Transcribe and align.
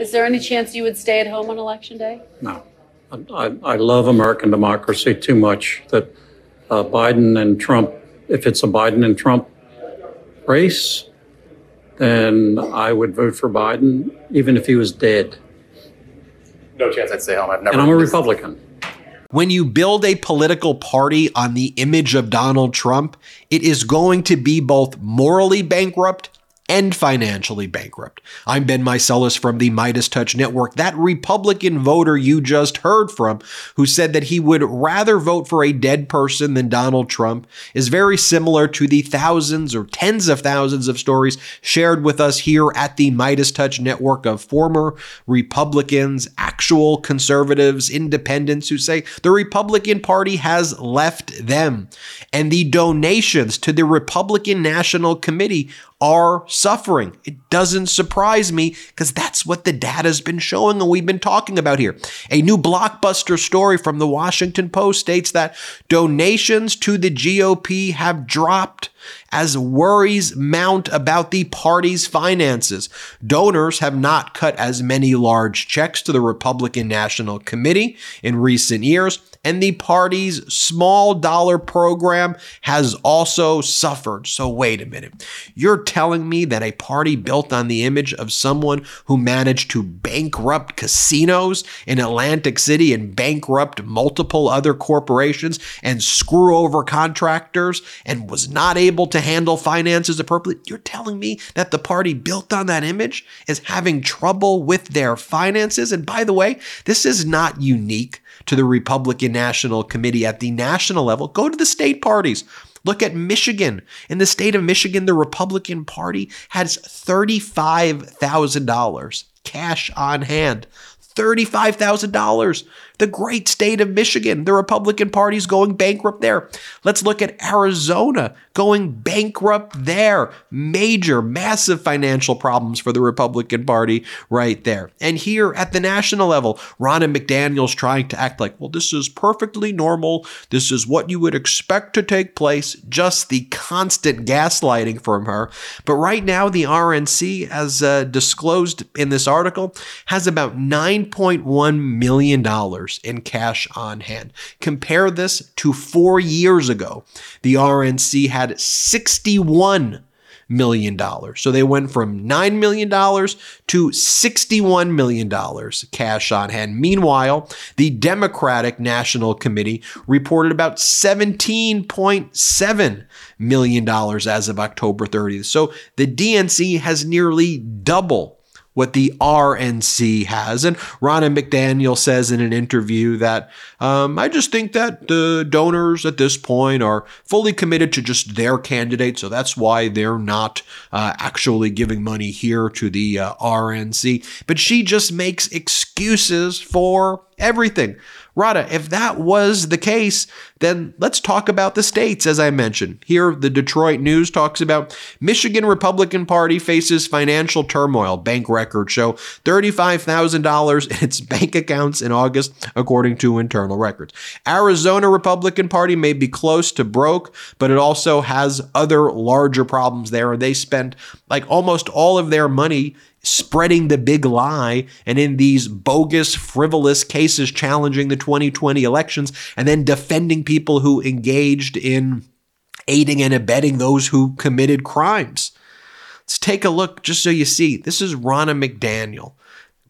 Is 0.00 0.12
there 0.12 0.24
any 0.24 0.38
chance 0.38 0.74
you 0.74 0.82
would 0.82 0.96
stay 0.96 1.20
at 1.20 1.26
home 1.26 1.50
on 1.50 1.58
election 1.58 1.98
day? 1.98 2.22
No. 2.40 2.62
I, 3.12 3.54
I 3.62 3.76
love 3.76 4.08
American 4.08 4.50
democracy 4.50 5.14
too 5.14 5.34
much 5.34 5.82
that 5.88 6.14
uh, 6.70 6.82
Biden 6.82 7.38
and 7.38 7.60
Trump, 7.60 7.90
if 8.28 8.46
it's 8.46 8.62
a 8.62 8.66
Biden 8.66 9.04
and 9.04 9.18
Trump 9.18 9.46
race, 10.46 11.04
then 11.98 12.58
I 12.58 12.94
would 12.94 13.14
vote 13.14 13.36
for 13.36 13.50
Biden, 13.50 14.16
even 14.30 14.56
if 14.56 14.64
he 14.64 14.74
was 14.74 14.90
dead. 14.90 15.36
No 16.78 16.90
chance 16.90 17.10
I'd 17.12 17.20
stay 17.20 17.36
home. 17.36 17.50
I've 17.50 17.62
never. 17.62 17.74
And 17.74 17.82
I'm 17.82 17.90
a 17.90 17.96
Republican. 17.96 18.58
When 19.32 19.50
you 19.50 19.66
build 19.66 20.06
a 20.06 20.14
political 20.14 20.74
party 20.76 21.32
on 21.34 21.52
the 21.52 21.74
image 21.76 22.14
of 22.14 22.30
Donald 22.30 22.72
Trump, 22.72 23.18
it 23.50 23.62
is 23.62 23.84
going 23.84 24.22
to 24.24 24.36
be 24.36 24.60
both 24.60 24.98
morally 24.98 25.60
bankrupt 25.60 26.39
and 26.70 26.94
financially 26.94 27.66
bankrupt. 27.66 28.22
I'm 28.46 28.62
Ben 28.62 28.84
Meiselas 28.84 29.36
from 29.36 29.58
the 29.58 29.70
MeidasTouch 29.70 30.36
Network. 30.36 30.76
That 30.76 30.96
Republican 30.96 31.80
voter 31.80 32.16
you 32.16 32.40
just 32.40 32.76
heard 32.78 33.10
from, 33.10 33.40
who 33.74 33.86
said 33.86 34.12
that 34.12 34.24
he 34.24 34.38
would 34.38 34.62
rather 34.62 35.18
vote 35.18 35.48
for 35.48 35.64
a 35.64 35.72
dead 35.72 36.08
person 36.08 36.54
than 36.54 36.68
Donald 36.68 37.10
Trump, 37.10 37.48
is 37.74 37.88
very 37.88 38.16
similar 38.16 38.68
to 38.68 38.86
the 38.86 39.02
thousands 39.02 39.74
or 39.74 39.84
tens 39.84 40.28
of 40.28 40.42
thousands 40.42 40.86
of 40.86 40.96
stories 40.96 41.38
shared 41.60 42.04
with 42.04 42.20
us 42.20 42.38
here 42.38 42.70
at 42.76 42.96
the 42.96 43.10
MeidasTouch 43.10 43.80
Network 43.80 44.24
of 44.24 44.40
former 44.40 44.94
Republicans, 45.26 46.28
actual 46.60 46.98
conservatives, 46.98 47.88
independents 47.88 48.68
who 48.68 48.76
say 48.76 49.02
the 49.22 49.30
Republican 49.30 49.98
Party 49.98 50.36
has 50.36 50.78
left 50.78 51.46
them. 51.46 51.88
And 52.34 52.50
the 52.50 52.64
donations 52.64 53.56
to 53.56 53.72
the 53.72 53.86
Republican 53.86 54.60
National 54.60 55.16
Committee 55.16 55.70
are 56.02 56.44
suffering. 56.48 57.16
It 57.24 57.48
doesn't 57.48 57.86
surprise 57.86 58.52
me 58.52 58.76
because 58.88 59.10
that's 59.10 59.46
what 59.46 59.64
the 59.64 59.72
data's 59.72 60.20
been 60.20 60.38
showing 60.38 60.82
and 60.82 60.90
we've 60.90 61.06
been 61.06 61.18
talking 61.18 61.58
about 61.58 61.78
here. 61.78 61.96
A 62.30 62.42
new 62.42 62.58
blockbuster 62.58 63.38
story 63.38 63.78
from 63.78 63.98
the 63.98 64.06
Washington 64.06 64.68
Post 64.68 65.00
states 65.00 65.30
that 65.30 65.56
donations 65.88 66.76
to 66.76 66.98
the 66.98 67.10
GOP 67.10 67.94
have 67.94 68.26
dropped 68.26 68.90
as 69.32 69.56
worries 69.56 70.34
mount 70.36 70.88
about 70.88 71.30
the 71.30 71.44
party's 71.44 72.06
finances. 72.06 72.88
Donors 73.26 73.78
have 73.80 73.96
not 73.96 74.34
cut 74.34 74.56
as 74.56 74.82
many 74.82 75.14
large 75.14 75.66
checks 75.68 76.02
to 76.02 76.12
the 76.12 76.20
Republican 76.20 76.88
National 76.88 77.38
Committee 77.38 77.96
in 78.22 78.36
recent 78.36 78.84
years, 78.84 79.18
and 79.42 79.62
the 79.62 79.72
party's 79.72 80.44
small 80.52 81.14
dollar 81.14 81.58
program 81.58 82.36
has 82.62 82.94
also 82.96 83.60
suffered. 83.60 84.26
So, 84.26 84.48
wait 84.48 84.82
a 84.82 84.86
minute. 84.86 85.26
You're 85.54 85.82
telling 85.82 86.28
me 86.28 86.44
that 86.46 86.62
a 86.62 86.72
party 86.72 87.16
built 87.16 87.52
on 87.52 87.68
the 87.68 87.84
image 87.84 88.12
of 88.14 88.32
someone 88.32 88.84
who 89.06 89.16
managed 89.16 89.70
to 89.70 89.82
bankrupt 89.82 90.76
casinos 90.76 91.64
in 91.86 91.98
Atlantic 91.98 92.58
City 92.58 92.92
and 92.92 93.16
bankrupt 93.16 93.82
multiple 93.82 94.48
other 94.48 94.74
corporations 94.74 95.58
and 95.82 96.02
screw 96.02 96.56
over 96.56 96.82
contractors 96.82 97.80
and 98.04 98.30
was 98.30 98.50
not 98.50 98.76
able 98.76 99.06
to 99.06 99.20
handle 99.20 99.56
finances 99.56 100.20
appropriately? 100.20 100.62
You're 100.66 100.78
telling 100.78 101.18
me 101.18 101.40
that 101.54 101.70
the 101.70 101.78
party 101.78 102.12
built 102.12 102.52
on 102.52 102.66
that 102.66 102.84
image 102.84 103.24
is 103.48 103.60
having 103.60 104.02
trouble 104.02 104.62
with 104.62 104.88
their 104.88 105.16
finances? 105.16 105.92
And 105.92 106.04
by 106.04 106.24
the 106.24 106.34
way, 106.34 106.58
this 106.84 107.06
is 107.06 107.24
not 107.24 107.62
unique 107.62 108.19
to 108.46 108.56
the 108.56 108.64
Republican 108.64 109.32
National 109.32 109.84
Committee 109.84 110.26
at 110.26 110.40
the 110.40 110.50
national 110.50 111.04
level. 111.04 111.28
Go 111.28 111.48
to 111.48 111.56
the 111.56 111.66
state 111.66 112.02
parties. 112.02 112.42
Look 112.84 113.02
at 113.02 113.14
Michigan. 113.14 113.82
In 114.08 114.18
the 114.18 114.26
state 114.26 114.54
of 114.54 114.62
Michigan, 114.64 115.06
the 115.06 115.14
Republican 115.14 115.84
Party 115.84 116.30
has 116.50 116.76
$35,000 116.78 119.24
cash 119.44 119.90
on 119.96 120.22
hand. 120.22 120.66
$35,000 121.14 122.64
the 123.00 123.06
great 123.06 123.48
state 123.48 123.80
of 123.80 123.90
Michigan. 123.90 124.44
The 124.44 124.52
Republican 124.52 125.10
Party's 125.10 125.46
going 125.46 125.74
bankrupt 125.74 126.20
there. 126.20 126.48
Let's 126.84 127.02
look 127.02 127.20
at 127.20 127.42
Arizona 127.42 128.34
going 128.54 128.92
bankrupt 128.92 129.84
there. 129.84 130.30
Major, 130.50 131.22
massive 131.22 131.80
financial 131.82 132.36
problems 132.36 132.78
for 132.78 132.92
the 132.92 133.00
Republican 133.00 133.64
Party 133.64 134.04
right 134.28 134.62
there. 134.64 134.90
And 135.00 135.16
here 135.16 135.54
at 135.54 135.72
the 135.72 135.80
national 135.80 136.28
level, 136.28 136.54
Ronna 136.78 137.14
McDaniel's 137.14 137.74
trying 137.74 138.08
to 138.08 138.20
act 138.20 138.38
like, 138.38 138.60
well, 138.60 138.68
this 138.68 138.92
is 138.92 139.08
perfectly 139.08 139.72
normal. 139.72 140.26
This 140.50 140.70
is 140.70 140.86
what 140.86 141.08
you 141.08 141.18
would 141.20 141.34
expect 141.34 141.94
to 141.94 142.02
take 142.02 142.36
place. 142.36 142.74
Just 142.88 143.30
the 143.30 143.46
constant 143.46 144.26
gaslighting 144.26 145.00
from 145.00 145.24
her. 145.24 145.50
But 145.86 145.94
right 145.94 146.24
now, 146.24 146.50
the 146.50 146.64
RNC, 146.64 147.48
as 147.48 147.82
uh, 147.82 148.04
disclosed 148.04 148.84
in 148.96 149.08
this 149.08 149.26
article, 149.26 149.74
has 150.06 150.26
about 150.26 150.58
$9.1 150.58 151.80
million 151.80 152.42
in 152.98 153.20
cash 153.20 153.68
on 153.76 154.00
hand. 154.00 154.32
Compare 154.60 155.10
this 155.10 155.50
to 155.56 155.72
four 155.72 156.20
years 156.20 156.68
ago. 156.68 157.04
The 157.42 157.54
RNC 157.54 158.28
had 158.28 158.60
61 158.60 160.04
million 160.50 160.96
dollars. 160.96 161.40
So 161.40 161.50
they 161.52 161.62
went 161.62 161.92
from 161.92 162.28
$9 162.28 162.58
million 162.58 162.90
to 162.90 162.96
$61 162.96 164.90
million 164.90 165.30
cash 165.92 166.32
on 166.32 166.50
hand. 166.50 166.78
Meanwhile, 166.78 167.48
the 167.76 167.90
Democratic 167.90 168.80
National 168.80 169.34
Committee 169.34 169.82
reported 170.08 170.50
about 170.52 170.76
$17.7 170.76 173.06
million 173.38 173.88
as 173.88 174.48
of 174.48 174.58
October 174.58 175.06
30th. 175.06 175.44
So 175.44 175.72
the 175.96 176.08
DNC 176.08 176.80
has 176.80 177.04
nearly 177.04 177.58
double 177.58 178.39
what 178.74 178.92
the 178.92 179.12
RNC 179.20 180.26
has. 180.26 180.64
And 180.64 180.76
Ronna 180.76 181.36
McDaniel 181.36 181.98
says 181.98 182.30
in 182.30 182.40
an 182.40 182.52
interview 182.52 183.16
that 183.16 183.50
um, 183.80 184.18
I 184.18 184.28
just 184.28 184.52
think 184.52 184.72
that 184.72 185.08
the 185.08 185.46
donors 185.48 186.06
at 186.06 186.18
this 186.18 186.36
point 186.36 186.82
are 186.82 187.04
fully 187.24 187.52
committed 187.52 187.92
to 187.94 188.02
just 188.02 188.36
their 188.36 188.58
candidate. 188.58 189.18
So 189.18 189.28
that's 189.28 189.56
why 189.56 189.88
they're 189.88 190.18
not 190.18 190.62
uh, 190.92 191.14
actually 191.18 191.70
giving 191.70 192.02
money 192.02 192.30
here 192.30 192.68
to 192.70 192.90
the 192.90 193.18
uh, 193.18 193.34
RNC. 193.34 194.24
But 194.46 194.58
she 194.58 194.82
just 194.82 195.12
makes 195.12 195.48
excuses 195.48 196.60
for 196.60 197.22
everything. 197.38 197.96
Ronna, 198.36 198.70
if 198.70 198.88
that 198.90 199.18
was 199.18 199.68
the 199.68 199.78
case, 199.78 200.26
then 200.60 200.94
let's 200.98 201.20
talk 201.20 201.48
about 201.48 201.74
the 201.74 201.82
states, 201.82 202.26
as 202.26 202.38
I 202.38 202.50
mentioned. 202.50 203.02
Here, 203.06 203.34
the 203.34 203.50
Detroit 203.50 204.00
News 204.00 204.30
talks 204.30 204.60
about 204.60 204.96
Michigan 205.20 205.66
Republican 205.66 206.26
Party 206.26 206.58
faces 206.58 207.06
financial 207.06 207.64
turmoil. 207.64 208.16
Bank 208.16 208.48
records 208.48 208.92
show 208.92 209.14
$35,000 209.44 210.86
in 210.90 211.04
its 211.04 211.20
bank 211.20 211.54
accounts 211.54 212.02
in 212.02 212.12
August, 212.12 212.68
according 212.76 213.16
to 213.18 213.38
internal 213.38 213.78
records. 213.78 214.12
Arizona 214.46 215.08
Republican 215.08 215.68
Party 215.68 215.96
may 215.96 216.12
be 216.12 216.28
close 216.28 216.70
to 216.72 216.84
broke, 216.84 217.34
but 217.58 217.70
it 217.70 217.78
also 217.78 218.20
has 218.20 218.60
other 218.74 219.10
larger 219.10 219.64
problems 219.64 220.10
there. 220.10 220.36
They 220.36 220.54
spent 220.54 220.94
like 221.28 221.50
almost 221.50 221.88
all 221.88 222.18
of 222.18 222.30
their 222.30 222.48
money 222.48 222.96
spreading 223.22 223.88
the 223.88 223.98
big 223.98 224.24
lie 224.24 224.86
and 225.04 225.18
in 225.18 225.36
these 225.36 225.68
bogus, 225.68 226.34
frivolous 226.34 227.04
cases 227.04 227.50
challenging 227.50 228.08
the 228.08 228.16
2020 228.16 228.82
elections 228.82 229.32
and 229.56 229.68
then 229.68 229.84
defending 229.84 230.42
people 230.50 230.80
who 230.80 231.00
engaged 231.00 231.76
in 231.76 232.24
aiding 232.88 233.22
and 233.22 233.32
abetting 233.32 233.78
those 233.78 234.08
who 234.08 234.34
committed 234.34 234.82
crimes. 234.82 235.52
Let's 236.22 236.40
take 236.40 236.64
a 236.64 236.70
look 236.70 237.04
just 237.04 237.22
so 237.22 237.30
you 237.30 237.44
see. 237.44 237.76
This 237.76 238.02
is 238.02 238.16
Ronna 238.16 238.60
McDaniel. 238.60 239.34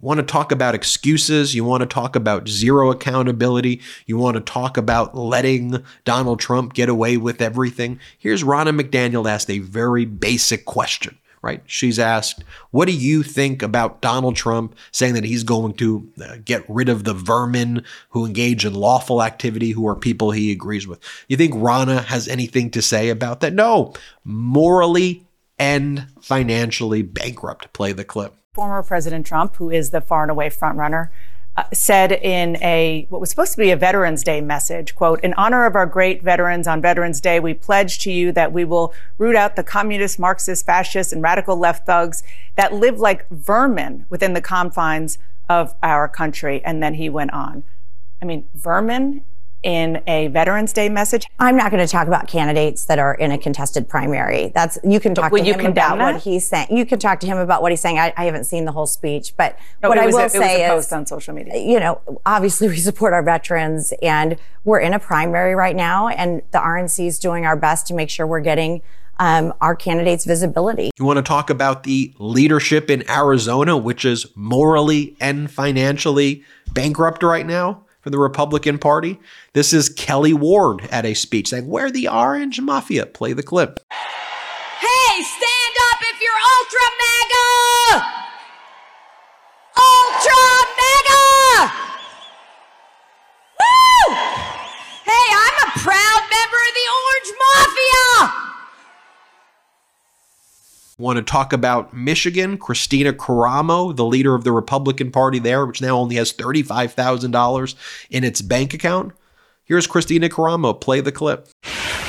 Want 0.02 0.20
to 0.20 0.22
talk 0.22 0.52
about 0.52 0.74
excuses? 0.74 1.54
You 1.54 1.64
want 1.64 1.80
to 1.80 1.86
talk 1.86 2.14
about 2.14 2.46
zero 2.46 2.90
accountability? 2.90 3.80
You 4.04 4.18
want 4.18 4.34
to 4.34 4.42
talk 4.42 4.76
about 4.76 5.16
letting 5.16 5.82
Donald 6.04 6.40
Trump 6.40 6.74
get 6.74 6.90
away 6.90 7.16
with 7.16 7.40
everything? 7.40 7.98
Here's 8.18 8.44
Ronna 8.44 8.78
McDaniel 8.78 9.30
asked 9.30 9.48
a 9.48 9.60
very 9.60 10.04
basic 10.04 10.66
question 10.66 11.16
right? 11.42 11.62
She's 11.66 11.98
asked, 11.98 12.44
What 12.70 12.86
do 12.86 12.92
you 12.92 13.22
think 13.22 13.62
about 13.62 14.00
Donald 14.00 14.36
Trump 14.36 14.74
saying 14.92 15.14
that 15.14 15.24
he's 15.24 15.44
going 15.44 15.74
to 15.74 16.10
uh, 16.22 16.36
get 16.44 16.64
rid 16.68 16.88
of 16.88 17.04
the 17.04 17.14
vermin 17.14 17.84
who 18.10 18.26
engage 18.26 18.64
in 18.64 18.74
lawful 18.74 19.22
activity, 19.22 19.70
who 19.70 19.86
are 19.86 19.96
people 19.96 20.30
he 20.30 20.52
agrees 20.52 20.86
with? 20.86 21.00
You 21.28 21.36
think 21.36 21.54
Ronna 21.54 22.04
has 22.04 22.28
anything 22.28 22.70
to 22.72 22.82
say 22.82 23.08
about 23.08 23.40
that? 23.40 23.54
No. 23.54 23.94
Morally 24.24 25.24
and 25.58 26.06
financially 26.20 27.02
bankrupt. 27.02 27.72
Play 27.72 27.92
the 27.92 28.04
clip. 28.04 28.34
Former 28.54 28.82
President 28.82 29.26
Trump, 29.26 29.56
who 29.56 29.70
is 29.70 29.90
the 29.90 30.00
far 30.00 30.22
and 30.22 30.30
away 30.30 30.50
frontrunner, 30.50 31.10
uh, 31.56 31.64
said 31.72 32.12
in 32.12 32.56
a 32.62 33.06
what 33.08 33.20
was 33.20 33.30
supposed 33.30 33.52
to 33.52 33.58
be 33.58 33.70
a 33.70 33.76
Veterans 33.76 34.22
Day 34.22 34.40
message, 34.40 34.94
quote, 34.94 35.20
"In 35.22 35.34
honor 35.34 35.66
of 35.66 35.74
our 35.74 35.86
great 35.86 36.22
veterans 36.22 36.66
on 36.66 36.80
Veterans 36.80 37.20
Day, 37.20 37.40
we 37.40 37.54
pledge 37.54 37.98
to 38.00 38.12
you 38.12 38.30
that 38.32 38.52
we 38.52 38.64
will 38.64 38.94
root 39.18 39.34
out 39.34 39.56
the 39.56 39.64
communist, 39.64 40.18
Marxist, 40.18 40.64
fascist, 40.64 41.12
and 41.12 41.22
radical 41.22 41.56
left 41.56 41.86
thugs 41.86 42.22
that 42.56 42.72
live 42.72 43.00
like 43.00 43.28
vermin 43.30 44.06
within 44.08 44.32
the 44.32 44.40
confines 44.40 45.18
of 45.48 45.74
our 45.82 46.06
country." 46.08 46.62
And 46.64 46.82
then 46.82 46.94
he 46.94 47.10
went 47.10 47.32
on. 47.32 47.64
I 48.22 48.26
mean, 48.26 48.46
vermin 48.54 49.22
in 49.62 50.02
a 50.06 50.28
Veterans 50.28 50.72
Day 50.72 50.88
message. 50.88 51.26
I'm 51.38 51.56
not 51.56 51.70
going 51.70 51.84
to 51.84 51.90
talk 51.90 52.06
about 52.06 52.28
candidates 52.28 52.86
that 52.86 52.98
are 52.98 53.14
in 53.14 53.30
a 53.30 53.38
contested 53.38 53.88
primary. 53.88 54.52
That's 54.54 54.78
you 54.82 55.00
can 55.00 55.14
talk 55.14 55.32
would 55.32 55.42
to 55.42 55.46
you 55.46 55.54
him 55.54 55.60
condemn 55.60 55.84
about 55.92 55.98
that? 55.98 56.14
what 56.14 56.22
he's 56.22 56.48
saying. 56.48 56.68
You 56.70 56.86
can 56.86 56.98
talk 56.98 57.20
to 57.20 57.26
him 57.26 57.38
about 57.38 57.62
what 57.62 57.72
he's 57.72 57.80
saying. 57.80 57.98
I, 57.98 58.12
I 58.16 58.24
haven't 58.24 58.44
seen 58.44 58.64
the 58.64 58.72
whole 58.72 58.86
speech, 58.86 59.34
but 59.36 59.58
No, 59.82 59.88
what 59.90 59.98
I 59.98 60.06
was 60.06 60.14
will 60.14 60.20
a, 60.20 60.22
it 60.22 60.24
was 60.24 60.32
say 60.32 60.64
a 60.64 60.68
post 60.68 60.92
on 60.92 61.06
social 61.06 61.34
media. 61.34 61.56
you 61.56 61.78
know, 61.78 62.00
obviously 62.24 62.68
we 62.68 62.76
support 62.76 63.12
our 63.12 63.22
veterans, 63.22 63.92
and 64.02 64.36
we're 64.64 64.80
in 64.80 64.94
a 64.94 64.98
primary 64.98 65.54
right 65.54 65.76
now, 65.76 66.08
and 66.08 66.42
the 66.52 66.58
RNC 66.58 67.06
is 67.06 67.18
doing 67.18 67.44
our 67.44 67.56
best 67.56 67.86
to 67.88 67.94
make 67.94 68.10
sure 68.10 68.26
we're 68.26 68.40
getting 68.40 68.82
um, 69.18 69.52
our 69.60 69.76
candidates 69.76 70.24
visibility. 70.24 70.90
You 70.98 71.04
want 71.04 71.18
to 71.18 71.22
talk 71.22 71.50
about 71.50 71.82
the 71.82 72.14
leadership 72.18 72.88
in 72.88 73.08
Arizona, 73.10 73.76
which 73.76 74.06
is 74.06 74.26
morally 74.34 75.14
and 75.20 75.50
financially 75.50 76.42
bankrupt 76.72 77.22
right 77.22 77.46
now 77.46 77.84
for 78.00 78.10
the 78.10 78.18
Republican 78.18 78.78
Party? 78.78 79.18
This 79.52 79.72
is 79.72 79.90
Kelli 79.90 80.34
Ward 80.34 80.88
at 80.90 81.04
a 81.04 81.14
speech 81.14 81.48
saying, 81.48 81.66
We're 81.68 81.90
the 81.90 82.08
Orange 82.08 82.60
Mafia. 82.60 83.06
Play 83.06 83.32
the 83.32 83.42
clip. 83.42 83.80
Hey, 83.90 85.22
stand 85.22 85.76
up 85.92 86.00
if 86.00 86.20
you're 86.20 86.42
ultra 86.56 86.86
mega! 87.04 88.06
Ultra 89.76 90.46
mega! 90.80 91.72
Woo! 93.60 94.14
Hey, 95.04 95.26
I'm 95.36 95.58
a 95.68 95.70
proud 95.78 96.22
member 96.30 96.60
of 96.68 96.74
the 96.74 96.86
Orange 97.00 97.32
Mafia! 97.38 98.50
Want 101.00 101.16
to 101.16 101.22
talk 101.22 101.54
about 101.54 101.94
Michigan? 101.94 102.58
Kristina 102.58 103.10
Karamo, 103.10 103.96
the 103.96 104.04
leader 104.04 104.34
of 104.34 104.44
the 104.44 104.52
Republican 104.52 105.10
Party 105.10 105.38
there, 105.38 105.64
which 105.64 105.80
now 105.80 105.96
only 105.96 106.16
has 106.16 106.30
$35,000 106.30 107.74
in 108.10 108.22
its 108.22 108.42
bank 108.42 108.74
account. 108.74 109.14
Here's 109.64 109.86
Kristina 109.86 110.28
Karamo. 110.28 110.78
Play 110.78 111.00
the 111.00 111.10
clip. 111.10 111.48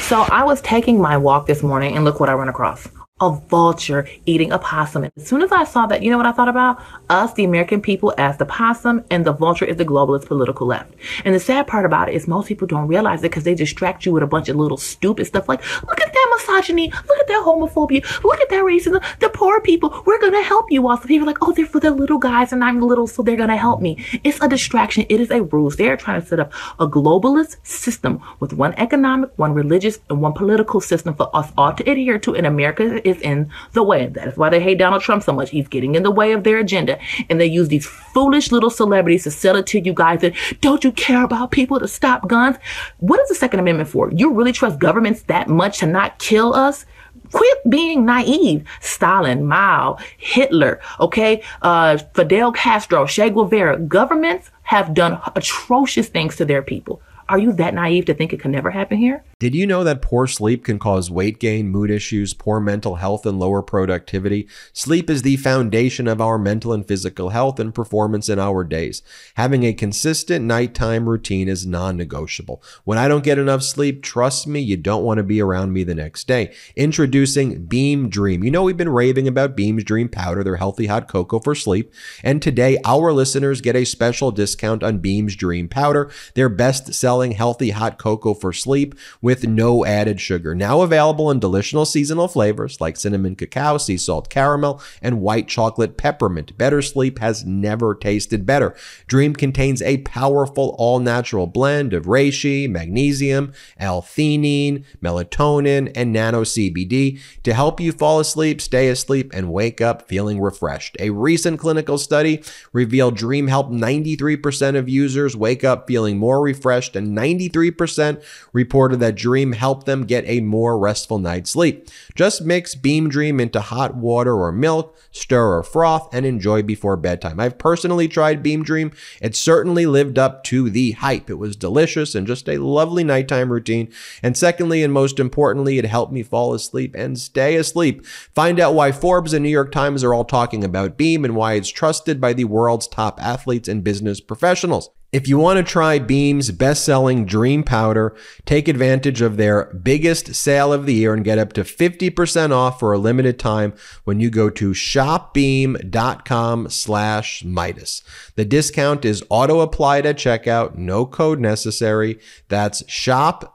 So 0.01 0.23
I 0.23 0.43
was 0.43 0.59
taking 0.59 0.99
my 0.99 1.15
walk 1.15 1.47
this 1.47 1.63
morning 1.63 1.95
and 1.95 2.03
look 2.03 2.19
what 2.19 2.27
I 2.27 2.33
ran 2.33 2.49
across. 2.49 2.85
A 3.21 3.31
vulture 3.31 4.09
eating 4.25 4.51
a 4.51 4.59
possum. 4.59 5.05
As 5.15 5.25
soon 5.25 5.41
as 5.41 5.53
I 5.53 5.63
saw 5.63 5.85
that, 5.85 6.03
you 6.03 6.11
know 6.11 6.17
what 6.17 6.25
I 6.25 6.33
thought 6.33 6.49
about? 6.49 6.81
Us, 7.09 7.31
the 7.33 7.45
American 7.45 7.79
people, 7.79 8.13
as 8.17 8.35
the 8.37 8.45
possum, 8.45 9.05
and 9.09 9.23
the 9.23 9.31
vulture 9.31 9.63
is 9.63 9.77
the 9.77 9.85
globalist 9.85 10.25
political 10.25 10.67
left. 10.67 10.95
And 11.23 11.33
the 11.33 11.39
sad 11.39 11.65
part 11.65 11.85
about 11.85 12.09
it 12.09 12.15
is 12.15 12.27
most 12.27 12.49
people 12.49 12.67
don't 12.67 12.89
realize 12.89 13.19
it 13.19 13.29
because 13.29 13.45
they 13.45 13.55
distract 13.55 14.05
you 14.05 14.11
with 14.11 14.23
a 14.23 14.27
bunch 14.27 14.49
of 14.49 14.57
little 14.57 14.75
stupid 14.75 15.27
stuff 15.27 15.47
like, 15.47 15.61
look 15.83 16.01
at 16.01 16.10
misogyny, 16.31 16.89
look 16.89 17.19
at 17.19 17.27
that 17.27 17.43
homophobia, 17.45 18.23
look 18.23 18.39
at 18.39 18.49
that 18.49 18.63
racism, 18.63 19.03
the 19.19 19.29
poor 19.29 19.61
people, 19.61 20.03
we're 20.05 20.19
gonna 20.19 20.43
help 20.43 20.71
you 20.71 20.87
all. 20.87 20.97
So 20.97 21.07
people 21.07 21.27
are 21.27 21.31
like, 21.31 21.41
oh, 21.41 21.51
they're 21.51 21.65
for 21.65 21.79
the 21.79 21.91
little 21.91 22.17
guys 22.17 22.53
and 22.53 22.63
I'm 22.63 22.81
little, 22.81 23.07
so 23.07 23.21
they're 23.21 23.35
gonna 23.35 23.57
help 23.57 23.81
me. 23.81 24.03
It's 24.23 24.39
a 24.41 24.47
distraction. 24.47 25.05
It 25.09 25.19
is 25.19 25.31
a 25.31 25.41
ruse. 25.43 25.75
They're 25.75 25.97
trying 25.97 26.21
to 26.21 26.27
set 26.27 26.39
up 26.39 26.51
a 26.79 26.87
globalist 26.87 27.57
system 27.65 28.21
with 28.39 28.53
one 28.53 28.73
economic, 28.77 29.31
one 29.37 29.53
religious, 29.53 29.99
and 30.09 30.21
one 30.21 30.33
political 30.33 30.81
system 30.81 31.13
for 31.15 31.35
us 31.35 31.51
all 31.57 31.73
to 31.73 31.89
adhere 31.89 32.19
to. 32.19 32.35
And 32.35 32.45
America 32.45 33.07
is 33.07 33.19
in 33.21 33.51
the 33.73 33.83
way. 33.83 34.07
That 34.07 34.27
is 34.27 34.37
why 34.37 34.49
they 34.49 34.59
hate 34.59 34.77
Donald 34.77 35.01
Trump 35.01 35.23
so 35.23 35.33
much. 35.33 35.49
He's 35.49 35.67
getting 35.67 35.95
in 35.95 36.03
the 36.03 36.11
way 36.11 36.31
of 36.31 36.43
their 36.43 36.59
agenda. 36.59 36.99
And 37.29 37.39
they 37.39 37.45
use 37.45 37.67
these 37.67 37.85
foolish 38.13 38.51
little 38.51 38.69
celebrities 38.69 39.23
to 39.23 39.31
sell 39.31 39.55
it 39.55 39.67
to 39.67 39.79
you 39.79 39.93
guys 39.93 40.21
that 40.21 40.33
don't 40.61 40.83
you 40.83 40.91
care 40.91 41.23
about 41.23 41.51
people 41.51 41.79
to 41.79 41.87
stop 41.87 42.27
guns? 42.27 42.57
What 42.99 43.19
is 43.21 43.29
the 43.29 43.35
Second 43.35 43.59
Amendment 43.59 43.89
for? 43.89 44.11
You 44.11 44.33
really 44.33 44.51
trust 44.51 44.79
governments 44.79 45.23
that 45.23 45.47
much 45.47 45.79
to 45.79 45.87
not 45.87 46.19
kill 46.19 46.53
us? 46.53 46.85
Quit 47.31 47.57
being 47.69 48.05
naive. 48.05 48.67
Stalin, 48.81 49.45
Mao, 49.45 49.97
Hitler, 50.17 50.81
okay, 50.99 51.41
uh, 51.61 51.97
Fidel 52.13 52.51
Castro, 52.51 53.05
Che 53.05 53.29
Guevara. 53.29 53.77
Governments 53.79 54.51
have 54.63 54.93
done 54.93 55.19
atrocious 55.35 56.09
things 56.09 56.35
to 56.35 56.45
their 56.45 56.61
people. 56.61 57.01
Are 57.29 57.39
you 57.39 57.53
that 57.53 57.73
naive 57.73 58.05
to 58.05 58.13
think 58.13 58.33
it 58.33 58.41
can 58.41 58.51
never 58.51 58.69
happen 58.69 58.97
here? 58.97 59.23
Did 59.41 59.55
you 59.55 59.65
know 59.65 59.83
that 59.83 60.03
poor 60.03 60.27
sleep 60.27 60.63
can 60.65 60.77
cause 60.77 61.09
weight 61.09 61.39
gain, 61.39 61.69
mood 61.69 61.89
issues, 61.89 62.31
poor 62.31 62.59
mental 62.59 62.97
health, 62.97 63.25
and 63.25 63.39
lower 63.39 63.63
productivity? 63.63 64.47
Sleep 64.71 65.09
is 65.09 65.23
the 65.23 65.35
foundation 65.37 66.07
of 66.07 66.21
our 66.21 66.37
mental 66.37 66.73
and 66.73 66.87
physical 66.87 67.29
health 67.29 67.59
and 67.59 67.73
performance 67.73 68.29
in 68.29 68.37
our 68.37 68.63
days. 68.63 69.01
Having 69.37 69.63
a 69.63 69.73
consistent 69.73 70.45
nighttime 70.45 71.09
routine 71.09 71.49
is 71.49 71.65
non 71.65 71.97
negotiable. 71.97 72.61
When 72.83 72.99
I 72.99 73.07
don't 73.07 73.23
get 73.23 73.39
enough 73.39 73.63
sleep, 73.63 74.03
trust 74.03 74.45
me, 74.45 74.59
you 74.59 74.77
don't 74.77 75.03
want 75.03 75.17
to 75.17 75.23
be 75.23 75.41
around 75.41 75.73
me 75.73 75.83
the 75.83 75.95
next 75.95 76.27
day. 76.27 76.53
Introducing 76.75 77.65
Beam 77.65 78.09
Dream. 78.09 78.43
You 78.43 78.51
know, 78.51 78.61
we've 78.61 78.77
been 78.77 78.89
raving 78.89 79.27
about 79.27 79.55
Beam's 79.55 79.83
Dream 79.83 80.07
Powder, 80.07 80.43
their 80.43 80.57
healthy 80.57 80.85
hot 80.85 81.07
cocoa 81.07 81.39
for 81.39 81.55
sleep. 81.55 81.91
And 82.23 82.43
today, 82.43 82.77
our 82.85 83.11
listeners 83.11 83.59
get 83.59 83.75
a 83.75 83.85
special 83.85 84.29
discount 84.29 84.83
on 84.83 84.99
Beam's 84.99 85.35
Dream 85.35 85.67
Powder, 85.67 86.11
their 86.35 86.47
best 86.47 86.93
selling 86.93 87.31
healthy 87.31 87.71
hot 87.71 87.97
cocoa 87.97 88.35
for 88.35 88.53
sleep 88.53 88.93
with 89.19 89.30
no 89.43 89.85
added 89.85 90.19
sugar. 90.19 90.53
Now 90.53 90.81
available 90.81 91.31
in 91.31 91.39
deliciousl 91.39 91.87
seasonal 91.87 92.27
flavors 92.27 92.79
like 92.81 92.97
cinnamon 92.97 93.35
cacao, 93.35 93.77
sea 93.77 93.97
salt 93.97 94.29
caramel, 94.29 94.81
and 95.01 95.21
white 95.21 95.47
chocolate 95.47 95.97
peppermint. 95.97 96.57
Better 96.57 96.81
sleep 96.81 97.19
has 97.19 97.45
never 97.45 97.95
tasted 97.95 98.45
better. 98.45 98.75
Dream 99.07 99.33
contains 99.33 99.81
a 99.81 99.99
powerful 99.99 100.75
all 100.77 100.99
natural 100.99 101.47
blend 101.47 101.93
of 101.93 102.05
reishi, 102.05 102.69
magnesium, 102.69 103.53
L-theanine, 103.77 104.83
melatonin, 105.01 105.91
and 105.95 106.11
nano 106.11 106.43
CBD 106.43 107.19
to 107.43 107.53
help 107.53 107.79
you 107.79 107.91
fall 107.91 108.19
asleep, 108.19 108.61
stay 108.61 108.89
asleep, 108.89 109.31
and 109.33 109.51
wake 109.51 109.81
up 109.81 110.07
feeling 110.07 110.39
refreshed. 110.39 110.97
A 110.99 111.09
recent 111.09 111.59
clinical 111.59 111.97
study 111.97 112.43
revealed 112.73 113.15
Dream 113.15 113.47
helped 113.47 113.71
93% 113.71 114.77
of 114.77 114.89
users 114.89 115.35
wake 115.35 115.63
up 115.63 115.87
feeling 115.87 116.17
more 116.17 116.41
refreshed, 116.41 116.95
and 116.95 117.17
93% 117.17 118.23
reported 118.53 118.99
that 118.99 119.15
Dream 119.21 119.53
help 119.53 119.85
them 119.85 120.05
get 120.05 120.25
a 120.27 120.41
more 120.41 120.77
restful 120.77 121.19
night's 121.19 121.51
sleep. 121.51 121.87
Just 122.15 122.41
mix 122.41 122.75
Beam 122.75 123.07
Dream 123.07 123.39
into 123.39 123.61
hot 123.61 123.95
water 123.95 124.35
or 124.35 124.51
milk, 124.51 124.97
stir 125.11 125.57
or 125.57 125.63
froth, 125.63 126.13
and 126.13 126.25
enjoy 126.25 126.63
before 126.63 126.97
bedtime. 126.97 127.39
I've 127.39 127.57
personally 127.57 128.07
tried 128.07 128.43
Beam 128.43 128.63
Dream. 128.63 128.91
It 129.21 129.35
certainly 129.35 129.85
lived 129.85 130.17
up 130.17 130.43
to 130.45 130.69
the 130.69 130.91
hype. 130.91 131.29
It 131.29 131.35
was 131.35 131.55
delicious 131.55 132.15
and 132.15 132.25
just 132.25 132.49
a 132.49 132.57
lovely 132.57 133.03
nighttime 133.03 133.51
routine. 133.51 133.91
And 134.23 134.35
secondly, 134.35 134.83
and 134.83 134.91
most 134.91 135.19
importantly, 135.19 135.77
it 135.77 135.85
helped 135.85 136.11
me 136.11 136.23
fall 136.23 136.53
asleep 136.53 136.95
and 136.95 137.19
stay 137.19 137.55
asleep. 137.55 138.05
Find 138.05 138.59
out 138.59 138.73
why 138.73 138.91
Forbes 138.91 139.33
and 139.33 139.43
New 139.43 139.49
York 139.49 139.71
Times 139.71 140.03
are 140.03 140.13
all 140.13 140.25
talking 140.25 140.63
about 140.63 140.97
Beam 140.97 141.23
and 141.23 141.35
why 141.35 141.53
it's 141.53 141.69
trusted 141.69 142.19
by 142.19 142.33
the 142.33 142.45
world's 142.45 142.87
top 142.87 143.21
athletes 143.21 143.67
and 143.67 143.83
business 143.83 144.19
professionals. 144.19 144.89
If 145.11 145.27
you 145.27 145.37
want 145.37 145.57
to 145.57 145.63
try 145.63 145.99
Beam's 145.99 146.51
best 146.51 146.85
selling 146.85 147.25
Dream 147.25 147.63
Powder, 147.63 148.15
take 148.45 148.69
advantage 148.69 149.21
of 149.21 149.35
their 149.35 149.65
biggest 149.73 150.33
sale 150.35 150.71
of 150.71 150.85
the 150.85 150.93
year 150.93 151.13
and 151.13 151.25
get 151.25 151.37
up 151.37 151.51
to 151.53 151.65
50% 151.65 152.51
off 152.51 152.79
for 152.79 152.93
a 152.93 152.97
limited 152.97 153.37
time 153.37 153.73
when 154.05 154.21
you 154.21 154.29
go 154.29 154.49
to 154.49 154.71
shopbeam.com 154.71 156.69
slash 156.69 157.43
Meidas. 157.43 158.01
The 158.35 158.45
discount 158.45 159.03
is 159.03 159.21
auto 159.29 159.59
applied 159.59 160.05
at 160.05 160.15
checkout, 160.15 160.75
no 160.75 161.05
code 161.05 161.41
necessary. 161.41 162.17
That's 162.47 162.83
shopbeam.com 162.83 163.45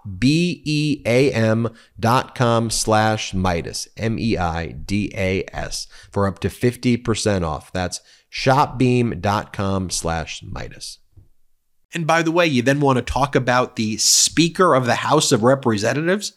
slash 2.71 3.33
Meidas, 3.33 3.89
M 3.97 4.19
E 4.19 4.37
I 4.37 4.67
D 4.73 5.11
A 5.15 5.45
S, 5.55 5.87
for 6.11 6.27
up 6.27 6.39
to 6.41 6.49
50% 6.49 7.47
off. 7.47 7.73
That's 7.73 8.03
shopbeam.com 8.31 9.89
slash 9.89 10.43
Meidas. 10.43 10.99
And 11.95 12.07
by 12.07 12.23
the 12.23 12.33
way, 12.33 12.47
you 12.47 12.63
then 12.63 12.81
want 12.81 12.99
to 12.99 13.03
talk 13.03 13.35
about 13.35 13.77
the 13.77 13.97
Speaker 13.97 14.75
of 14.75 14.87
the 14.87 14.97
House 14.97 15.33
of 15.33 15.43
Representatives, 15.43 16.33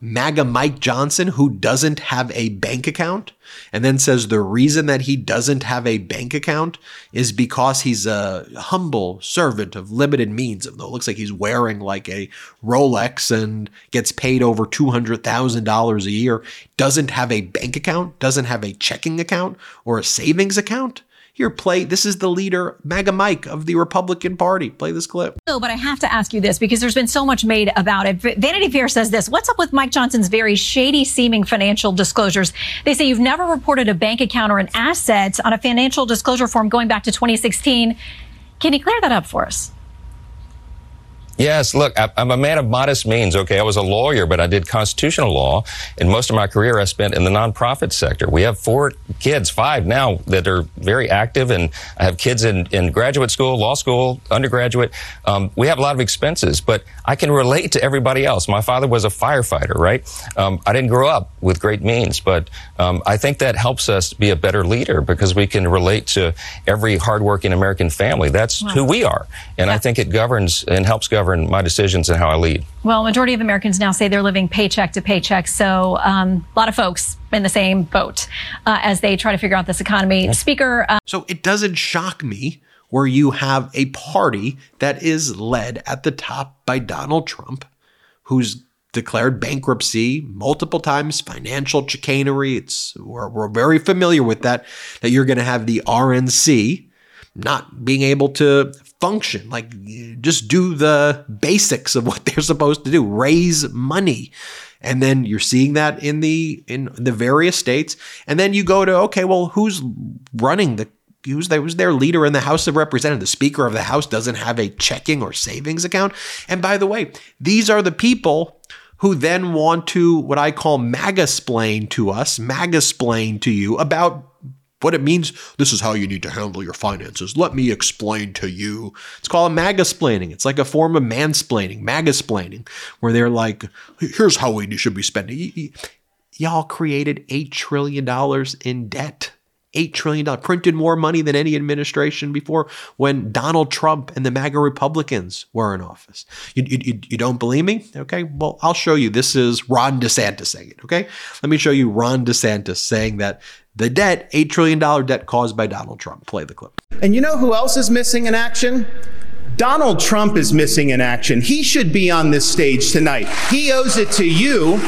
MAGA 0.00 0.44
Mike 0.44 0.78
Johnson, 0.78 1.28
who 1.28 1.50
doesn't 1.50 2.00
have 2.00 2.30
a 2.32 2.50
bank 2.50 2.86
account, 2.86 3.32
and 3.72 3.84
then 3.84 3.98
says 3.98 4.28
the 4.28 4.40
reason 4.40 4.86
that 4.86 5.02
he 5.02 5.16
doesn't 5.16 5.64
have 5.64 5.86
a 5.86 5.98
bank 5.98 6.34
account 6.34 6.78
is 7.12 7.32
because 7.32 7.82
he's 7.82 8.06
a 8.06 8.46
humble 8.56 9.20
servant 9.20 9.76
of 9.76 9.90
limited 9.90 10.30
means. 10.30 10.64
Though 10.64 10.86
it 10.86 10.90
looks 10.90 11.06
like 11.06 11.16
he's 11.16 11.32
wearing 11.32 11.78
like 11.80 12.08
a 12.08 12.28
Rolex 12.64 13.30
and 13.30 13.70
gets 13.90 14.12
paid 14.12 14.42
over 14.42 14.64
$200,000 14.64 16.04
a 16.04 16.10
year, 16.10 16.42
doesn't 16.76 17.10
have 17.10 17.30
a 17.30 17.42
bank 17.42 17.76
account, 17.76 18.18
doesn't 18.18 18.46
have 18.46 18.64
a 18.64 18.72
checking 18.72 19.20
account 19.20 19.56
or 19.84 19.98
a 19.98 20.04
savings 20.04 20.56
account. 20.58 21.02
Here, 21.34 21.48
play. 21.48 21.84
This 21.84 22.04
is 22.04 22.18
the 22.18 22.28
leader, 22.28 22.76
MAGA 22.84 23.10
Mike 23.10 23.46
of 23.46 23.64
the 23.64 23.74
Republican 23.74 24.36
Party. 24.36 24.68
Play 24.68 24.92
this 24.92 25.06
clip. 25.06 25.38
No, 25.48 25.58
but 25.58 25.70
I 25.70 25.76
have 25.76 25.98
to 26.00 26.12
ask 26.12 26.34
you 26.34 26.42
this 26.42 26.58
because 26.58 26.82
there's 26.82 26.94
been 26.94 27.06
so 27.06 27.24
much 27.24 27.42
made 27.42 27.72
about 27.74 28.04
it. 28.04 28.16
Vanity 28.16 28.68
Fair 28.68 28.86
says 28.86 29.10
this. 29.10 29.30
What's 29.30 29.48
up 29.48 29.56
with 29.56 29.72
Mike 29.72 29.92
Johnson's 29.92 30.28
very 30.28 30.56
shady 30.56 31.06
seeming 31.06 31.44
financial 31.44 31.90
disclosures? 31.90 32.52
They 32.84 32.92
say 32.92 33.08
you've 33.08 33.18
never 33.18 33.46
reported 33.46 33.88
a 33.88 33.94
bank 33.94 34.20
account 34.20 34.52
or 34.52 34.58
an 34.58 34.68
asset 34.74 35.40
on 35.42 35.54
a 35.54 35.58
financial 35.58 36.04
disclosure 36.04 36.48
form 36.48 36.68
going 36.68 36.86
back 36.86 37.02
to 37.04 37.12
2016. 37.12 37.96
Can 38.58 38.72
you 38.74 38.82
clear 38.82 39.00
that 39.00 39.10
up 39.10 39.24
for 39.24 39.46
us? 39.46 39.72
Yes, 41.38 41.74
look, 41.74 41.94
I'm 41.96 42.30
a 42.30 42.36
man 42.36 42.58
of 42.58 42.68
modest 42.68 43.06
means. 43.06 43.34
Okay, 43.34 43.58
I 43.58 43.62
was 43.62 43.76
a 43.76 43.82
lawyer, 43.82 44.26
but 44.26 44.38
I 44.38 44.46
did 44.46 44.68
constitutional 44.68 45.32
law, 45.32 45.64
and 45.98 46.10
most 46.10 46.28
of 46.28 46.36
my 46.36 46.46
career 46.46 46.78
I 46.78 46.84
spent 46.84 47.14
in 47.14 47.24
the 47.24 47.30
nonprofit 47.30 47.92
sector. 47.92 48.28
We 48.28 48.42
have 48.42 48.58
four 48.58 48.92
kids, 49.18 49.48
five 49.48 49.86
now, 49.86 50.16
that 50.26 50.46
are 50.46 50.62
very 50.76 51.08
active, 51.08 51.50
and 51.50 51.70
I 51.98 52.04
have 52.04 52.18
kids 52.18 52.44
in, 52.44 52.66
in 52.70 52.92
graduate 52.92 53.30
school, 53.30 53.58
law 53.58 53.74
school, 53.74 54.20
undergraduate. 54.30 54.92
Um, 55.24 55.50
we 55.56 55.68
have 55.68 55.78
a 55.78 55.80
lot 55.80 55.94
of 55.94 56.00
expenses, 56.00 56.60
but 56.60 56.84
I 57.04 57.16
can 57.16 57.32
relate 57.32 57.72
to 57.72 57.82
everybody 57.82 58.26
else. 58.26 58.46
My 58.46 58.60
father 58.60 58.86
was 58.86 59.04
a 59.04 59.08
firefighter, 59.08 59.74
right? 59.74 60.06
Um, 60.36 60.60
I 60.66 60.74
didn't 60.74 60.90
grow 60.90 61.08
up 61.08 61.30
with 61.40 61.60
great 61.60 61.82
means, 61.82 62.20
but 62.20 62.50
um, 62.78 63.02
I 63.06 63.16
think 63.16 63.38
that 63.38 63.56
helps 63.56 63.88
us 63.88 64.12
be 64.12 64.30
a 64.30 64.36
better 64.36 64.64
leader 64.64 65.00
because 65.00 65.34
we 65.34 65.46
can 65.46 65.66
relate 65.66 66.08
to 66.08 66.34
every 66.66 66.98
hardworking 66.98 67.52
American 67.52 67.88
family. 67.88 68.28
That's 68.28 68.60
who 68.72 68.84
we 68.84 69.02
are, 69.02 69.26
and 69.56 69.70
I 69.70 69.78
think 69.78 69.98
it 69.98 70.10
governs 70.10 70.62
and 70.64 70.84
helps 70.84 71.08
govern 71.08 71.21
my 71.24 71.62
decisions 71.62 72.08
and 72.08 72.18
how 72.18 72.28
I 72.28 72.36
lead. 72.36 72.64
Well, 72.84 73.02
majority 73.04 73.34
of 73.34 73.40
Americans 73.40 73.78
now 73.78 73.92
say 73.92 74.08
they're 74.08 74.22
living 74.22 74.48
paycheck 74.48 74.92
to 74.92 75.02
paycheck. 75.02 75.48
So 75.48 75.98
um, 75.98 76.46
a 76.54 76.58
lot 76.58 76.68
of 76.68 76.74
folks 76.74 77.16
in 77.32 77.42
the 77.42 77.48
same 77.48 77.84
boat 77.84 78.28
uh, 78.66 78.78
as 78.82 79.00
they 79.00 79.16
try 79.16 79.32
to 79.32 79.38
figure 79.38 79.56
out 79.56 79.66
this 79.66 79.80
economy. 79.80 80.32
Speaker. 80.32 80.86
Uh, 80.88 80.98
So 81.06 81.24
it 81.28 81.42
doesn't 81.42 81.74
shock 81.76 82.22
me 82.22 82.62
where 82.90 83.06
you 83.06 83.30
have 83.30 83.70
a 83.74 83.86
party 83.86 84.58
that 84.78 85.02
is 85.02 85.38
led 85.40 85.82
at 85.86 86.02
the 86.02 86.10
top 86.10 86.64
by 86.66 86.78
Donald 86.78 87.26
Trump, 87.26 87.64
who's 88.24 88.64
declared 88.92 89.40
bankruptcy 89.40 90.20
multiple 90.28 90.78
times, 90.78 91.20
financial 91.22 91.88
chicanery. 91.88 92.56
It's 92.56 92.94
we're, 92.98 93.28
we're 93.30 93.48
very 93.48 93.78
familiar 93.78 94.22
with 94.22 94.42
that. 94.42 94.66
That 95.00 95.10
you're 95.10 95.24
going 95.24 95.38
to 95.38 95.44
have 95.44 95.66
the 95.66 95.82
RNC 95.86 96.88
not 97.34 97.84
being 97.84 98.02
able 98.02 98.28
to 98.30 98.72
function, 99.00 99.48
like 99.50 99.70
just 100.20 100.48
do 100.48 100.74
the 100.74 101.24
basics 101.40 101.96
of 101.96 102.06
what 102.08 102.24
they're 102.24 102.42
supposed 102.42 102.84
to 102.84 102.90
do, 102.90 103.04
raise 103.04 103.68
money. 103.70 104.32
And 104.80 105.00
then 105.00 105.24
you're 105.24 105.38
seeing 105.38 105.74
that 105.74 106.02
in 106.02 106.20
the 106.20 106.64
in 106.66 106.90
the 106.94 107.12
various 107.12 107.56
states. 107.56 107.96
And 108.26 108.38
then 108.38 108.52
you 108.52 108.64
go 108.64 108.84
to 108.84 108.94
okay, 109.02 109.24
well, 109.24 109.46
who's 109.46 109.80
running 110.34 110.76
the 110.76 110.88
who's 111.24 111.48
their, 111.48 111.60
who's 111.60 111.76
their 111.76 111.92
leader 111.92 112.26
in 112.26 112.32
the 112.32 112.40
House 112.40 112.66
of 112.66 112.76
Representatives? 112.76 113.30
The 113.30 113.36
Speaker 113.36 113.66
of 113.66 113.72
the 113.72 113.82
House 113.82 114.06
doesn't 114.06 114.34
have 114.34 114.58
a 114.58 114.68
checking 114.68 115.22
or 115.22 115.32
savings 115.32 115.84
account. 115.84 116.14
And 116.48 116.60
by 116.60 116.78
the 116.78 116.86
way, 116.86 117.12
these 117.40 117.70
are 117.70 117.80
the 117.80 117.92
people 117.92 118.60
who 118.98 119.14
then 119.14 119.52
want 119.52 119.86
to 119.88 120.18
what 120.18 120.38
I 120.38 120.50
call 120.50 120.78
magasplain 120.78 121.90
to 121.90 122.10
us, 122.10 122.38
magasplain 122.38 123.40
to 123.42 123.50
you 123.50 123.76
about 123.78 124.31
what 124.82 124.94
it 124.94 125.02
means. 125.02 125.32
This 125.56 125.72
is 125.72 125.80
how 125.80 125.92
you 125.92 126.06
need 126.06 126.22
to 126.22 126.30
handle 126.30 126.62
your 126.62 126.72
finances. 126.74 127.36
Let 127.36 127.54
me 127.54 127.70
explain 127.70 128.32
to 128.34 128.48
you. 128.48 128.92
It's 129.18 129.28
called 129.28 129.52
a 129.52 129.54
magasplaining. 129.54 130.32
It's 130.32 130.44
like 130.44 130.58
a 130.58 130.64
form 130.64 130.96
of 130.96 131.02
mansplaining, 131.02 131.82
magasplaining, 131.82 132.68
where 133.00 133.12
they're 133.12 133.30
like, 133.30 133.64
here's 133.98 134.36
how 134.36 134.50
we 134.52 134.76
should 134.76 134.94
be 134.94 135.02
spending. 135.02 135.38
Y- 135.38 135.52
y- 135.56 135.70
Y'all 136.38 136.64
created 136.64 137.28
$8 137.28 137.50
trillion 137.50 138.08
in 138.64 138.88
debt. 138.88 139.31
$8 139.74 139.92
trillion, 139.92 140.36
printed 140.38 140.74
more 140.74 140.96
money 140.96 141.22
than 141.22 141.34
any 141.36 141.56
administration 141.56 142.32
before 142.32 142.68
when 142.96 143.32
Donald 143.32 143.70
Trump 143.70 144.12
and 144.16 144.24
the 144.26 144.30
MAGA 144.30 144.58
Republicans 144.58 145.46
were 145.52 145.74
in 145.74 145.80
office. 145.80 146.24
You, 146.54 146.64
you, 146.66 147.00
you- 147.08 147.18
don't 147.18 147.38
believe 147.38 147.64
me? 147.64 147.84
Okay, 147.94 148.24
well, 148.24 148.58
I'll 148.62 148.74
show 148.74 148.94
you. 148.94 149.08
This 149.10 149.36
is 149.36 149.68
Ron 149.68 150.00
DeSantis 150.00 150.46
saying 150.46 150.70
it, 150.70 150.84
okay? 150.84 151.06
Let 151.42 151.50
me 151.50 151.56
show 151.56 151.70
you 151.70 151.88
Ron 151.88 152.24
DeSantis 152.24 152.76
saying 152.78 153.18
that 153.18 153.40
the 153.76 153.88
debt, 153.88 154.30
$8 154.32 154.50
trillion 154.50 154.78
debt 155.06 155.26
caused 155.26 155.56
by 155.56 155.66
Donald 155.66 156.00
Trump. 156.00 156.26
Play 156.26 156.44
the 156.44 156.54
clip. 156.54 156.80
And 157.00 157.14
you 157.14 157.20
know 157.20 157.38
who 157.38 157.54
else 157.54 157.76
is 157.76 157.88
missing 157.90 158.26
in 158.26 158.34
action? 158.34 158.86
Donald 159.56 160.00
Trump 160.00 160.36
is 160.36 160.52
missing 160.52 160.90
in 160.90 161.00
action. 161.00 161.40
He 161.40 161.62
should 161.62 161.92
be 161.92 162.10
on 162.10 162.30
this 162.30 162.50
stage 162.50 162.90
tonight. 162.92 163.28
He 163.50 163.70
owes 163.72 163.96
it 163.96 164.10
to 164.12 164.24
you 164.24 164.78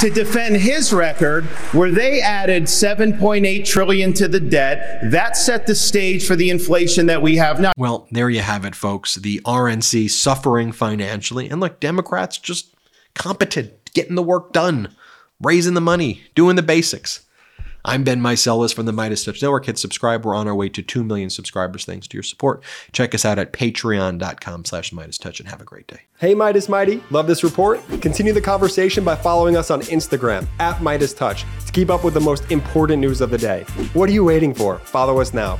to 0.00 0.10
defend 0.10 0.56
his 0.56 0.92
record 0.92 1.44
where 1.72 1.90
they 1.90 2.20
added 2.20 2.64
7.8 2.64 3.64
trillion 3.64 4.12
to 4.14 4.28
the 4.28 4.40
debt. 4.40 5.00
That 5.10 5.36
set 5.36 5.66
the 5.66 5.74
stage 5.74 6.26
for 6.26 6.36
the 6.36 6.50
inflation 6.50 7.06
that 7.06 7.22
we 7.22 7.36
have 7.36 7.60
now. 7.60 7.72
Well, 7.76 8.06
there 8.10 8.30
you 8.30 8.40
have 8.40 8.64
it, 8.64 8.74
folks. 8.74 9.16
The 9.16 9.40
RNC 9.44 10.10
suffering 10.10 10.72
financially. 10.72 11.48
And 11.48 11.60
look, 11.60 11.80
Democrats 11.80 12.38
just 12.38 12.74
competent, 13.14 13.92
getting 13.94 14.14
the 14.14 14.22
work 14.22 14.52
done, 14.52 14.94
raising 15.40 15.74
the 15.74 15.80
money, 15.80 16.22
doing 16.34 16.56
the 16.56 16.62
basics. 16.62 17.23
I'm 17.86 18.02
Ben 18.02 18.20
Meiselas 18.20 18.74
from 18.74 18.86
the 18.86 18.92
MeidasTouch 18.92 19.42
Network. 19.42 19.66
Hit 19.66 19.78
subscribe. 19.78 20.24
We're 20.24 20.34
on 20.34 20.48
our 20.48 20.54
way 20.54 20.70
to 20.70 20.82
2 20.82 21.04
million 21.04 21.28
subscribers 21.28 21.84
thanks 21.84 22.06
to 22.08 22.16
your 22.16 22.22
support. 22.22 22.62
Check 22.92 23.14
us 23.14 23.26
out 23.26 23.38
at 23.38 23.52
patreon.com 23.52 24.64
slash 24.64 24.90
MeidasTouch 24.90 25.38
and 25.40 25.48
have 25.50 25.60
a 25.60 25.64
great 25.64 25.86
day. 25.86 26.00
Hey 26.18 26.34
Meidas 26.34 26.68
Mighty, 26.68 27.02
love 27.10 27.26
this 27.26 27.44
report? 27.44 27.80
Continue 28.00 28.32
the 28.32 28.40
conversation 28.40 29.04
by 29.04 29.14
following 29.14 29.56
us 29.56 29.70
on 29.70 29.82
Instagram 29.82 30.46
at 30.60 30.76
MeidasTouch 30.76 31.44
to 31.66 31.72
keep 31.72 31.90
up 31.90 32.04
with 32.04 32.14
the 32.14 32.20
most 32.20 32.50
important 32.50 33.00
news 33.00 33.20
of 33.20 33.30
the 33.30 33.38
day. 33.38 33.64
What 33.92 34.08
are 34.08 34.12
you 34.12 34.24
waiting 34.24 34.54
for? 34.54 34.78
Follow 34.78 35.20
us 35.20 35.34
now. 35.34 35.58